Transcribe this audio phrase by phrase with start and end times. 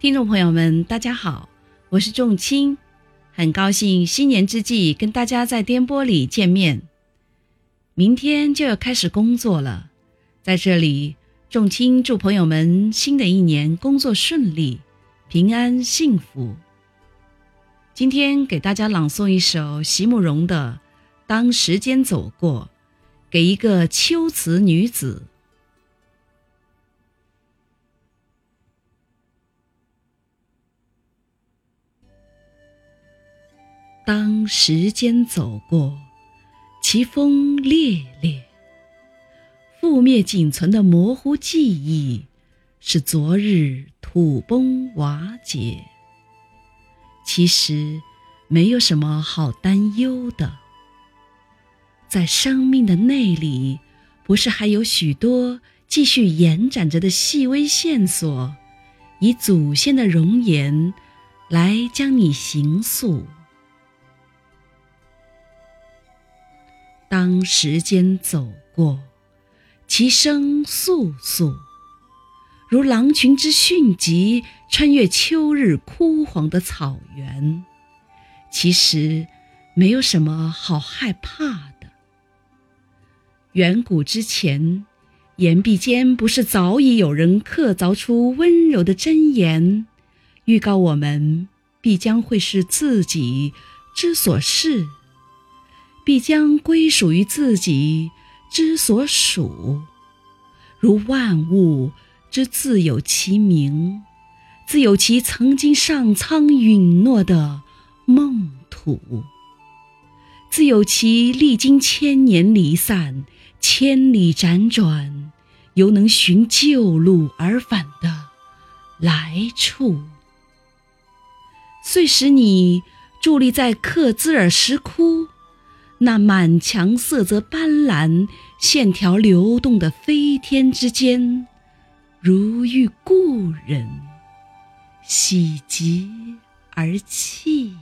[0.00, 1.48] 听众朋友们，大家好，
[1.88, 2.78] 我是仲青，
[3.32, 6.82] 很高兴新年之际跟大家在颠簸里见面。
[7.94, 9.90] 明天就要开始工作了，
[10.40, 11.16] 在这里，
[11.50, 14.78] 仲青祝朋友们新的一年工作顺利、
[15.28, 16.54] 平安幸福。
[17.92, 20.78] 今天给大家朗诵一首席慕容的
[21.26, 22.70] 《当时间走过》，
[23.32, 25.24] 给一个秋词女子。
[34.08, 35.98] 当时间走过，
[36.80, 38.42] 其风烈烈，
[39.82, 42.24] 覆灭仅存的模糊记忆，
[42.80, 45.84] 是昨日土崩瓦解。
[47.26, 48.00] 其实，
[48.48, 50.56] 没有什么好担忧的。
[52.08, 53.78] 在生命的内里，
[54.24, 58.56] 不是还有许多继续延展着的细微线索，
[59.20, 60.94] 以祖先的容颜
[61.50, 63.26] 来将你形塑。
[67.10, 69.00] 当时间走过，
[69.86, 71.54] 其声簌簌，
[72.68, 77.64] 如狼群之迅疾，穿越秋日枯黄的草原。
[78.52, 79.26] 其实，
[79.74, 81.88] 没有什么好害怕的。
[83.52, 84.84] 远古之前，
[85.36, 89.86] 岩壁间不是早已有人刻凿出温柔的箴言，
[90.44, 91.48] 预告我们
[91.80, 93.54] 必将会是自己
[93.96, 94.86] 之所是。
[96.08, 98.10] 必将归属于自己
[98.50, 99.82] 之所属，
[100.80, 101.92] 如万物
[102.30, 104.00] 之自有其名，
[104.66, 107.60] 自有其曾经上苍允诺的
[108.06, 109.22] 梦土，
[110.50, 113.26] 自有其历经千年离散、
[113.60, 115.30] 千里辗转，
[115.74, 118.28] 犹能寻旧路而返的
[118.96, 120.00] 来处。
[121.84, 122.82] 遂使你
[123.22, 125.28] 伫立在克孜尔石窟。
[125.98, 128.28] 那满墙色泽斑斓、
[128.60, 131.46] 线条流动的飞天之间，
[132.20, 133.88] 如遇故人，
[135.02, 136.08] 喜极
[136.74, 137.72] 而泣。